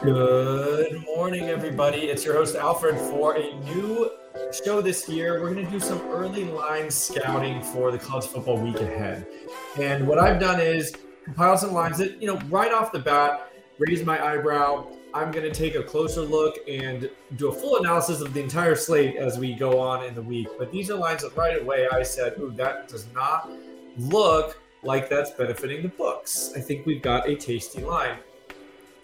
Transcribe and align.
Good 0.00 1.04
morning, 1.04 1.48
everybody. 1.48 2.02
It's 2.02 2.24
your 2.24 2.34
host, 2.34 2.54
Alfred, 2.54 2.96
for 2.96 3.36
a 3.36 3.52
new 3.64 4.10
show 4.64 4.80
this 4.80 5.08
year. 5.08 5.40
We're 5.40 5.52
going 5.52 5.66
to 5.66 5.70
do 5.70 5.80
some 5.80 6.00
early 6.08 6.44
line 6.44 6.88
scouting 6.90 7.62
for 7.62 7.90
the 7.90 7.98
college 7.98 8.26
football 8.26 8.58
week 8.58 8.80
ahead. 8.80 9.26
And 9.78 10.06
what 10.06 10.18
I've 10.18 10.40
done 10.40 10.60
is 10.60 10.94
compile 11.24 11.58
some 11.58 11.72
lines 11.72 11.98
that, 11.98 12.22
you 12.22 12.28
know, 12.28 12.38
right 12.48 12.72
off 12.72 12.92
the 12.92 13.00
bat, 13.00 13.52
raise 13.78 14.04
my 14.04 14.24
eyebrow. 14.24 14.86
I'm 15.14 15.30
going 15.30 15.50
to 15.50 15.52
take 15.52 15.74
a 15.74 15.82
closer 15.82 16.20
look 16.20 16.58
and 16.68 17.10
do 17.36 17.48
a 17.48 17.52
full 17.52 17.78
analysis 17.78 18.20
of 18.20 18.34
the 18.34 18.40
entire 18.40 18.74
slate 18.74 19.16
as 19.16 19.38
we 19.38 19.54
go 19.54 19.80
on 19.80 20.04
in 20.04 20.14
the 20.14 20.22
week. 20.22 20.48
But 20.58 20.70
these 20.70 20.90
are 20.90 20.96
lines 20.96 21.22
that 21.22 21.34
right 21.36 21.60
away 21.60 21.88
I 21.90 22.02
said, 22.02 22.34
ooh, 22.38 22.50
that 22.52 22.88
does 22.88 23.06
not 23.14 23.50
look 23.96 24.60
like 24.82 25.08
that's 25.08 25.30
benefiting 25.30 25.82
the 25.82 25.88
books. 25.88 26.52
I 26.54 26.60
think 26.60 26.86
we've 26.86 27.02
got 27.02 27.28
a 27.28 27.36
tasty 27.36 27.82
line. 27.82 28.18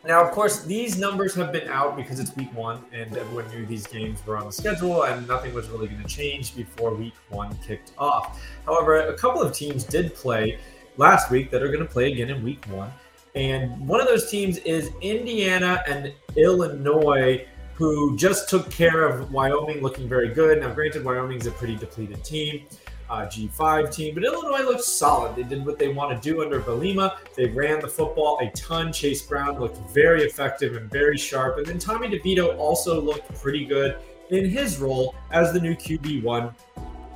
Now, 0.06 0.22
of 0.22 0.32
course, 0.32 0.64
these 0.64 0.98
numbers 0.98 1.34
have 1.36 1.50
been 1.50 1.66
out 1.68 1.96
because 1.96 2.20
it's 2.20 2.36
week 2.36 2.54
one, 2.54 2.84
and 2.92 3.16
everyone 3.16 3.48
knew 3.48 3.64
these 3.64 3.86
games 3.86 4.24
were 4.26 4.36
on 4.36 4.44
the 4.44 4.52
schedule, 4.52 5.04
and 5.04 5.26
nothing 5.26 5.54
was 5.54 5.70
really 5.70 5.88
going 5.88 6.02
to 6.02 6.08
change 6.08 6.54
before 6.54 6.94
week 6.94 7.14
one 7.30 7.56
kicked 7.66 7.92
off. 7.96 8.38
However, 8.66 8.98
a 8.98 9.14
couple 9.14 9.40
of 9.40 9.54
teams 9.54 9.82
did 9.82 10.14
play 10.14 10.58
last 10.98 11.30
week 11.30 11.50
that 11.50 11.62
are 11.62 11.68
going 11.68 11.80
to 11.80 11.90
play 11.90 12.12
again 12.12 12.28
in 12.28 12.44
week 12.44 12.62
one. 12.66 12.92
And 13.34 13.86
one 13.86 14.00
of 14.00 14.06
those 14.06 14.30
teams 14.30 14.58
is 14.58 14.90
Indiana 15.00 15.82
and 15.88 16.12
Illinois, 16.36 17.46
who 17.74 18.16
just 18.16 18.48
took 18.48 18.70
care 18.70 19.04
of 19.04 19.32
Wyoming 19.32 19.82
looking 19.82 20.08
very 20.08 20.28
good. 20.28 20.60
Now, 20.60 20.72
granted, 20.72 21.04
Wyoming's 21.04 21.46
a 21.46 21.50
pretty 21.50 21.76
depleted 21.76 22.22
team 22.22 22.66
uh, 23.10 23.26
G5 23.26 23.94
team. 23.94 24.14
But 24.14 24.24
Illinois 24.24 24.62
looked 24.62 24.84
solid. 24.84 25.36
They 25.36 25.42
did 25.42 25.64
what 25.64 25.78
they 25.78 25.88
want 25.88 26.20
to 26.20 26.28
do 26.28 26.42
under 26.42 26.60
Bielema. 26.60 27.16
They 27.34 27.46
ran 27.46 27.80
the 27.80 27.88
football 27.88 28.38
a 28.40 28.50
ton. 28.50 28.92
Chase 28.92 29.22
Brown 29.22 29.58
looked 29.58 29.78
very 29.92 30.22
effective 30.22 30.76
and 30.76 30.90
very 30.90 31.16
sharp. 31.16 31.58
And 31.58 31.66
then 31.66 31.78
Tommy 31.78 32.08
DeVito 32.08 32.56
also 32.58 33.00
looked 33.00 33.32
pretty 33.40 33.64
good 33.64 33.96
in 34.30 34.48
his 34.48 34.78
role 34.78 35.14
as 35.30 35.52
the 35.52 35.60
new 35.60 35.74
QB1 35.74 36.54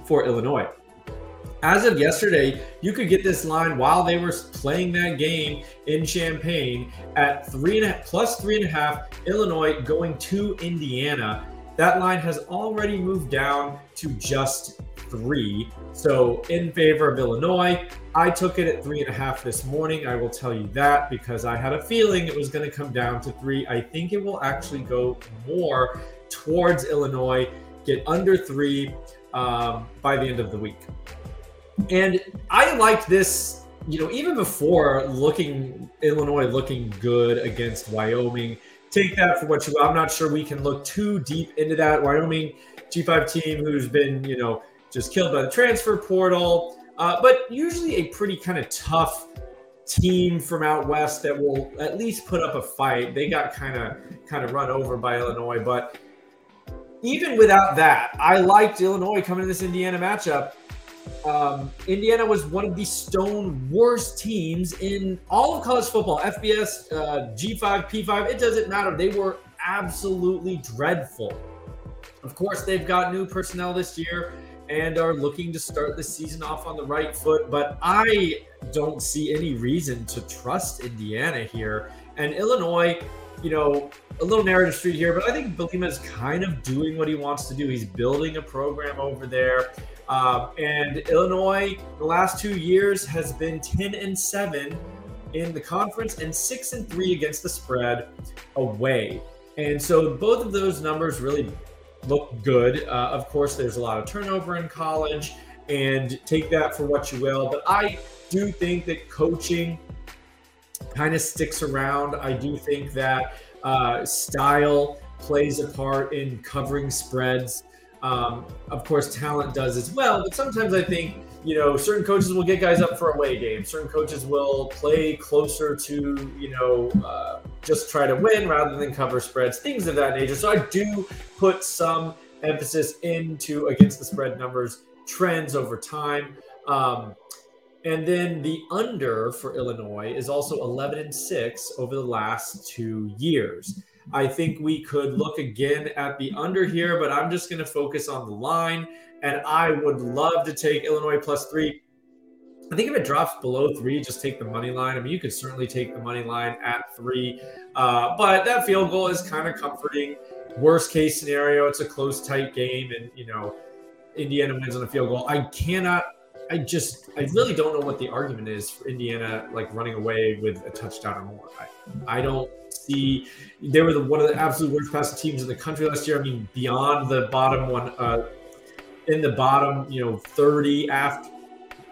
for 0.05 0.25
Illinois. 0.25 0.69
As 1.63 1.85
of 1.85 1.99
yesterday, 1.99 2.65
you 2.83 2.93
could 2.93 3.09
get 3.09 3.25
this 3.25 3.45
line 3.45 3.77
while 3.77 4.05
they 4.05 4.17
were 4.17 4.33
playing 4.53 4.93
that 4.93 5.19
game 5.19 5.65
in 5.87 6.07
Champaign 6.07 6.93
at 7.17 7.51
three 7.51 7.83
and 7.83 7.91
a, 7.91 8.01
plus 8.05 8.41
three 8.41 8.57
and 8.57 8.65
a 8.65 8.69
half. 8.69 9.09
Illinois 9.27 9.81
going 9.81 10.17
to 10.19 10.55
Indiana. 10.63 11.49
That 11.77 11.99
line 11.99 12.19
has 12.21 12.39
already 12.47 12.97
moved 12.97 13.31
down 13.31 13.81
to 13.97 14.11
just 14.11 14.81
three. 15.11 15.69
So 15.93 16.43
in 16.49 16.71
favor 16.73 17.11
of 17.11 17.19
Illinois, 17.19 17.89
I 18.15 18.31
took 18.31 18.61
it 18.61 18.69
at 18.69 18.85
three 18.85 19.01
and 19.01 19.09
a 19.09 19.13
half 19.13 19.43
this 19.43 19.65
morning. 19.65 20.07
I 20.07 20.15
will 20.15 20.31
tell 20.31 20.55
you 20.55 20.69
that 20.75 21.11
because 21.11 21.45
I 21.45 21.57
had 21.57 21.73
a 21.73 21.83
feeling 21.83 22.29
it 22.29 22.37
was 22.37 22.51
going 22.51 22.71
to 22.71 22.77
come 22.77 22.93
down 22.93 23.21
to 23.23 23.33
three. 23.33 23.67
I 23.67 23.81
think 23.81 24.13
it 24.13 24.23
will 24.23 24.41
actually 24.45 24.85
go 24.85 25.19
more 25.45 26.01
towards 26.29 26.85
Illinois, 26.85 27.51
get 27.85 28.07
under 28.07 28.37
three 28.37 28.95
um, 29.35 29.89
by 30.03 30.17
the 30.17 30.23
end 30.23 30.39
of 30.39 30.53
the 30.53 30.59
week. 30.59 30.79
And 31.91 32.21
I 32.51 32.75
liked 32.77 33.09
this, 33.09 33.63
you 33.87 33.99
know, 33.99 34.11
even 34.11 34.35
before 34.35 35.07
looking 35.07 35.89
Illinois 36.03 36.47
looking 36.47 36.93
good 37.01 37.39
against 37.39 37.91
Wyoming. 37.91 38.59
Take 38.91 39.17
that 39.17 39.39
for 39.39 39.47
what 39.47 39.67
you. 39.67 39.75
I'm 39.81 39.95
not 39.95 40.11
sure 40.11 40.33
we 40.33 40.45
can 40.45 40.63
look 40.63 40.85
too 40.85 41.21
deep 41.21 41.57
into 41.59 41.77
that 41.77 42.03
Wyoming 42.03 42.55
G5 42.91 43.31
team 43.31 43.65
who's 43.65 43.89
been, 43.89 44.25
you 44.25 44.37
know, 44.37 44.63
just 44.91 45.13
killed 45.13 45.33
by 45.33 45.43
the 45.43 45.51
transfer 45.51 45.97
portal. 45.97 46.79
Uh, 46.97 47.21
but 47.23 47.51
usually 47.51 47.97
a 47.97 48.05
pretty 48.07 48.37
kind 48.37 48.59
of 48.59 48.69
tough 48.71 49.29
team 49.87 50.39
from 50.39 50.63
out 50.63 50.87
west 50.87 51.23
that 51.23 51.39
will 51.39 51.73
at 51.79 51.97
least 51.97 52.27
put 52.27 52.43
up 52.43 52.55
a 52.55 52.63
fight. 52.63 53.15
They 53.15 53.29
got 53.29 53.53
kind 53.53 53.77
of 53.77 53.97
kind 54.27 54.45
of 54.45 54.53
run 54.53 54.71
over 54.71 54.97
by 54.97 55.19
Illinois, 55.19 55.63
but 55.65 55.97
even 57.03 57.39
without 57.39 57.77
that, 57.77 58.17
I 58.21 58.41
liked 58.41 58.81
Illinois 58.81 59.23
coming 59.23 59.43
to 59.43 59.47
this 59.47 59.63
Indiana 59.63 59.99
matchup. 59.99 60.53
Um, 61.25 61.71
Indiana 61.87 62.25
was 62.25 62.47
one 62.47 62.65
of 62.65 62.77
the 62.77 62.85
stone 62.85 63.69
worst 63.71 64.19
teams 64.19 64.73
in 64.81 65.19
all 65.31 65.59
of 65.59 65.65
college 65.65 65.87
football. 65.87 66.21
FBS, 66.21 66.93
uh, 66.93 67.35
G5, 67.35 67.89
P5, 67.91 68.29
it 68.29 68.39
doesn't 68.39 68.69
matter. 68.69 68.97
They 68.97 69.09
were 69.09 69.39
absolutely 69.65 70.59
dreadful. 70.77 71.39
Of 72.23 72.35
course, 72.35 72.63
they've 72.63 72.87
got 72.87 73.13
new 73.13 73.27
personnel 73.27 73.73
this 73.73 73.99
year 73.99 74.33
and 74.69 74.99
are 74.99 75.15
looking 75.15 75.53
to 75.53 75.59
start 75.59 75.97
the 75.97 76.03
season 76.03 76.43
off 76.43 76.67
on 76.67 76.77
the 76.77 76.85
right 76.85 77.17
foot. 77.17 77.51
But 77.51 77.79
I 77.83 78.41
don't 78.73 79.03
see 79.03 79.35
any 79.35 79.55
reason 79.55 80.05
to 80.07 80.21
trust 80.23 80.81
Indiana 80.81 81.45
here. 81.45 81.91
And 82.17 82.35
Illinois, 82.35 83.01
you 83.43 83.51
know, 83.51 83.91
a 84.21 84.25
little 84.25 84.45
narrative 84.45 84.75
street 84.75 84.97
here, 84.97 85.13
but 85.13 85.29
I 85.29 85.33
think 85.33 85.57
Bielema 85.57 85.87
is 85.87 85.99
kind 85.99 86.43
of 86.43 86.63
doing 86.63 86.97
what 86.97 87.09
he 87.09 87.15
wants 87.15 87.47
to 87.49 87.55
do. 87.55 87.69
He's 87.69 87.85
building 87.85 88.37
a 88.37 88.43
program 88.43 88.99
over 89.01 89.27
there. 89.27 89.73
Uh, 90.09 90.51
and 90.59 90.99
Illinois, 91.09 91.77
the 91.99 92.05
last 92.05 92.41
two 92.41 92.59
years, 92.59 93.05
has 93.05 93.33
been 93.33 93.61
10 93.61 93.95
and 93.95 94.19
7 94.19 94.77
in 95.35 95.53
the 95.53 95.61
conference 95.61 96.19
and 96.19 96.35
6 96.35 96.73
and 96.73 96.89
3 96.89 97.13
against 97.13 97.43
the 97.43 97.49
spread 97.49 98.09
away. 98.57 99.21
And 99.57 99.81
so 99.81 100.15
both 100.17 100.45
of 100.45 100.53
those 100.53 100.81
numbers 100.81 101.21
really 101.21 101.53
look 102.07 102.43
good. 102.43 102.85
Uh, 102.89 103.11
of 103.13 103.29
course, 103.29 103.57
there's 103.57 103.77
a 103.77 103.81
lot 103.81 103.99
of 103.99 104.07
turnover 104.07 104.57
in 104.57 104.69
college, 104.69 105.35
and 105.69 106.19
take 106.25 106.51
that 106.51 106.75
for 106.75 106.87
what 106.87 107.13
you 107.13 107.21
will. 107.21 107.49
But 107.49 107.63
I 107.67 107.99
do 108.31 108.51
think 108.51 108.87
that 108.87 109.09
coaching 109.09 109.79
kind 110.99 111.15
of 111.15 111.21
sticks 111.21 111.63
around. 111.63 112.17
I 112.17 112.33
do 112.33 112.57
think 112.57 112.93
that 112.93 113.35
uh, 113.63 114.05
style 114.05 114.99
plays 115.21 115.61
a 115.61 115.69
part 115.69 116.13
in 116.13 116.39
covering 116.39 116.91
spreads. 116.91 117.63
Um, 118.03 118.45
of 118.73 118.83
course, 118.85 119.15
talent 119.15 119.55
does 119.55 119.77
as 119.77 119.93
well, 119.93 120.25
but 120.25 120.35
sometimes 120.35 120.75
I 120.75 120.83
think 120.83 121.19
you 121.45 121.55
know 121.55 121.77
certain 121.77 122.05
coaches 122.05 122.33
will 122.35 122.43
get 122.43 122.61
guys 122.61 122.81
up 122.81 122.99
for 122.99 123.13
away 123.13 123.39
games. 123.39 123.69
Certain 123.69 123.89
coaches 123.89 124.27
will 124.27 124.67
play 124.67 125.17
closer 125.17 125.77
to 125.77 126.33
you 126.37 126.51
know 126.51 126.91
uh, 127.07 127.41
just 127.63 127.91
try 127.91 128.09
to 128.09 128.17
win 128.17 128.49
rather 128.49 128.77
than 128.77 128.93
cover 128.93 129.21
spreads, 129.21 129.59
things 129.61 129.87
of 129.87 129.95
that 129.95 130.17
nature. 130.19 130.35
So 130.35 130.51
I 130.51 130.67
do 130.67 131.09
put 131.39 131.63
some 131.63 132.15
emphasis 132.43 132.99
into 133.03 133.69
against 133.69 134.01
the 134.01 134.05
spread 134.05 134.37
numbers 134.37 134.83
trends 135.07 135.55
over 135.55 135.77
time. 135.77 136.37
Um, 136.67 137.15
and 137.85 138.07
then 138.07 138.43
the 138.43 138.61
under 138.71 139.33
for 139.33 139.57
Illinois 139.57 140.13
is 140.13 140.29
also 140.29 140.61
11 140.63 140.99
and 140.99 141.15
6 141.15 141.73
over 141.79 141.95
the 141.95 142.05
last 142.05 142.69
two 142.69 143.15
years. 143.19 143.83
I 144.13 144.27
think 144.27 144.59
we 144.61 144.83
could 144.83 145.15
look 145.15 145.39
again 145.39 145.89
at 145.97 146.19
the 146.19 146.33
under 146.37 146.65
here, 146.65 146.99
but 146.99 147.13
I'm 147.13 147.31
just 147.31 147.51
going 147.51 147.59
to 147.59 147.67
focus 147.67 148.09
on 148.09 148.29
the 148.29 148.35
line. 148.35 148.87
And 149.23 149.43
I 149.47 149.71
would 149.71 150.01
love 150.01 150.45
to 150.47 150.55
take 150.55 150.85
Illinois 150.85 151.19
plus 151.19 151.47
three. 151.51 151.83
I 152.71 152.77
think 152.77 152.91
if 152.91 152.97
it 152.97 153.05
drops 153.05 153.41
below 153.41 153.75
three, 153.75 154.01
just 154.01 154.21
take 154.21 154.39
the 154.39 154.45
money 154.45 154.71
line. 154.71 154.97
I 154.97 155.01
mean, 155.01 155.13
you 155.13 155.19
could 155.19 155.33
certainly 155.33 155.67
take 155.67 155.95
the 155.95 156.01
money 156.01 156.23
line 156.23 156.57
at 156.63 156.95
three, 156.97 157.41
uh, 157.75 158.15
but 158.17 158.45
that 158.45 158.67
field 158.67 158.91
goal 158.91 159.09
is 159.09 159.23
kind 159.23 159.49
of 159.49 159.57
comforting. 159.57 160.17
Worst 160.59 160.91
case 160.93 161.19
scenario, 161.19 161.67
it's 161.67 161.81
a 161.81 161.85
close, 161.85 162.27
tight 162.27 162.55
game, 162.55 162.93
and 162.99 163.11
you 163.15 163.27
know, 163.27 163.55
Indiana 164.17 164.55
wins 164.55 164.77
on 164.77 164.83
a 164.83 164.87
field 164.87 165.09
goal. 165.09 165.27
I 165.29 165.43
cannot. 165.43 166.05
I 166.51 166.59
just, 166.59 167.11
I 167.17 167.23
really 167.33 167.55
don't 167.55 167.79
know 167.79 167.85
what 167.85 167.99
the 167.99 168.09
argument 168.09 168.49
is 168.49 168.71
for 168.71 168.89
Indiana 168.89 169.49
like 169.53 169.73
running 169.75 169.95
away 169.95 170.39
with 170.43 170.65
a 170.67 170.71
touchdown 170.71 171.19
or 171.19 171.25
more. 171.25 171.49
I, 171.61 172.19
I 172.19 172.23
don't 172.23 172.51
see. 172.73 173.29
They 173.63 173.83
were 173.83 173.93
the 173.93 174.03
one 174.03 174.21
of 174.21 174.29
the 174.29 174.35
absolute 174.35 174.73
worst 174.73 174.93
passing 174.93 175.19
teams 175.19 175.43
in 175.43 175.49
the 175.49 175.55
country 175.55 175.87
last 175.87 176.07
year. 176.09 176.19
I 176.19 176.23
mean, 176.23 176.49
beyond 176.55 177.11
the 177.11 177.29
bottom 177.31 177.69
one, 177.69 177.91
uh, 177.99 178.29
in 179.09 179.21
the 179.21 179.33
bottom, 179.33 179.91
you 179.91 180.05
know, 180.05 180.17
30 180.17 180.91
after 180.91 181.31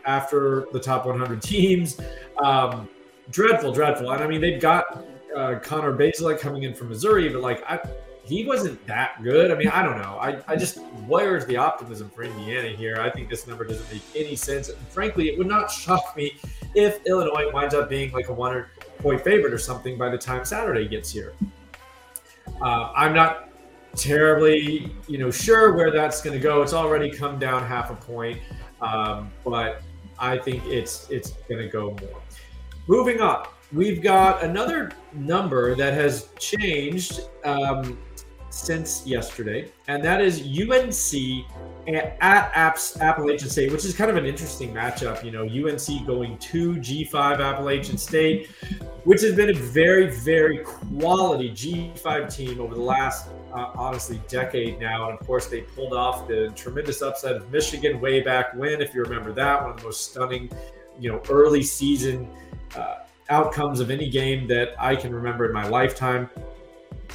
after 0.07 0.67
the 0.73 0.81
top 0.81 1.05
100 1.05 1.43
teams. 1.43 2.01
Um, 2.43 2.89
dreadful, 3.31 3.73
dreadful. 3.73 4.11
And 4.13 4.23
I 4.23 4.27
mean, 4.27 4.41
they've 4.41 4.61
got 4.61 5.05
uh, 5.37 5.59
Connor 5.63 5.93
Bazelak 5.93 6.41
coming 6.41 6.63
in 6.63 6.75
from 6.75 6.89
Missouri, 6.89 7.29
but 7.29 7.43
like, 7.43 7.63
I, 7.69 7.81
he 8.27 8.45
wasn't 8.45 8.85
that 8.87 9.23
good. 9.23 9.51
I 9.51 9.55
mean, 9.55 9.69
I 9.69 9.83
don't 9.83 9.99
know. 9.99 10.19
I, 10.21 10.43
I 10.49 10.57
just, 10.57 10.79
where's 11.07 11.47
the 11.47 11.57
optimism 11.57 12.11
for 12.11 12.25
Indiana 12.25 12.69
here? 12.69 12.97
I 13.01 13.09
think 13.09 13.31
this 13.31 13.47
number 13.47 13.65
doesn't 13.65 13.91
make 13.93 14.03
any 14.17 14.35
sense. 14.35 14.69
And 14.69 14.79
frankly, 14.89 15.29
it 15.29 15.39
would 15.39 15.47
not 15.47 15.71
shock 15.71 16.17
me 16.17 16.33
if 16.75 17.05
Illinois 17.07 17.53
winds 17.53 17.73
up 17.75 17.89
being 17.89 18.11
like 18.13 18.29
a 18.29 18.33
one 18.33 18.67
point 18.99 19.23
favorite 19.23 19.53
or 19.53 19.59
something 19.59 19.97
by 19.97 20.09
the 20.09 20.19
time 20.19 20.45
Saturday 20.45 20.89
gets 20.89 21.11
here. 21.11 21.35
Uh, 22.61 22.91
I'm 22.97 23.15
not 23.15 23.49
terribly, 23.95 24.93
you 25.07 25.19
know, 25.19 25.31
sure 25.31 25.75
where 25.75 25.91
that's 25.91 26.21
going 26.21 26.37
to 26.37 26.43
go. 26.43 26.63
It's 26.63 26.73
already 26.73 27.11
come 27.11 27.39
down 27.39 27.65
half 27.65 27.91
a 27.91 27.95
point, 27.95 28.41
um, 28.81 29.31
but 29.45 29.83
I 30.19 30.39
think 30.39 30.65
it's 30.67 31.09
it's 31.11 31.31
going 31.49 31.61
to 31.61 31.69
go 31.69 31.97
more. 32.01 32.23
Moving 32.89 33.21
on, 33.21 33.47
we've 33.73 34.03
got 34.03 34.43
another 34.43 34.93
number 35.13 35.75
that 35.77 35.95
has 35.95 36.29
changed 36.39 37.23
um, 37.45 37.99
since 38.57 39.07
yesterday, 39.07 39.71
and 39.87 40.03
that 40.03 40.23
is 40.23 40.41
UNC 40.41 41.45
at, 41.89 42.17
Appalachian 43.01 43.51
State, 43.51 43.71
which 43.71 43.85
is 43.85 43.95
kind 43.95 44.11
of 44.11 44.17
an 44.17 44.25
interesting 44.25 44.73
matchup. 44.73 45.23
You 45.23 45.31
know, 45.31 45.43
UNC 45.43 46.07
going 46.07 46.39
to 46.39 46.75
G5 46.77 47.41
Appalachian 47.41 47.99
State, 47.99 48.49
which 49.05 49.21
has 49.21 49.35
been 49.35 49.51
a 49.51 49.55
very, 49.55 50.09
very 50.09 50.59
quality 50.59 51.51
G5 51.51 52.35
team 52.35 52.61
over 52.61 52.75
the 52.75 52.81
last, 52.81 53.29
uh, 53.53 53.73
honestly, 53.77 54.21
decade 54.27 54.81
now. 54.81 55.11
And 55.11 55.21
of 55.21 55.27
course, 55.27 55.47
they 55.47 55.61
pulled 55.61 55.93
off 55.93 56.27
the 56.27 56.51
tremendous 56.57 57.03
upset 57.03 57.37
of 57.37 57.51
Michigan 57.51 58.01
way 58.01 58.21
back 58.23 58.55
when, 58.55 58.81
if 58.81 58.95
you 58.95 59.03
remember 59.03 59.33
that, 59.33 59.61
one 59.61 59.73
of 59.73 59.77
the 59.77 59.85
most 59.85 60.11
stunning, 60.11 60.51
you 60.99 61.13
know, 61.13 61.21
early 61.29 61.63
season 61.63 62.29
uh, 62.75 62.97
outcomes 63.29 63.81
of 63.81 63.91
any 63.91 64.09
game 64.09 64.49
that 64.49 64.75
I 64.79 64.97
can 64.97 65.15
remember 65.15 65.45
in 65.47 65.53
my 65.53 65.69
lifetime. 65.69 66.31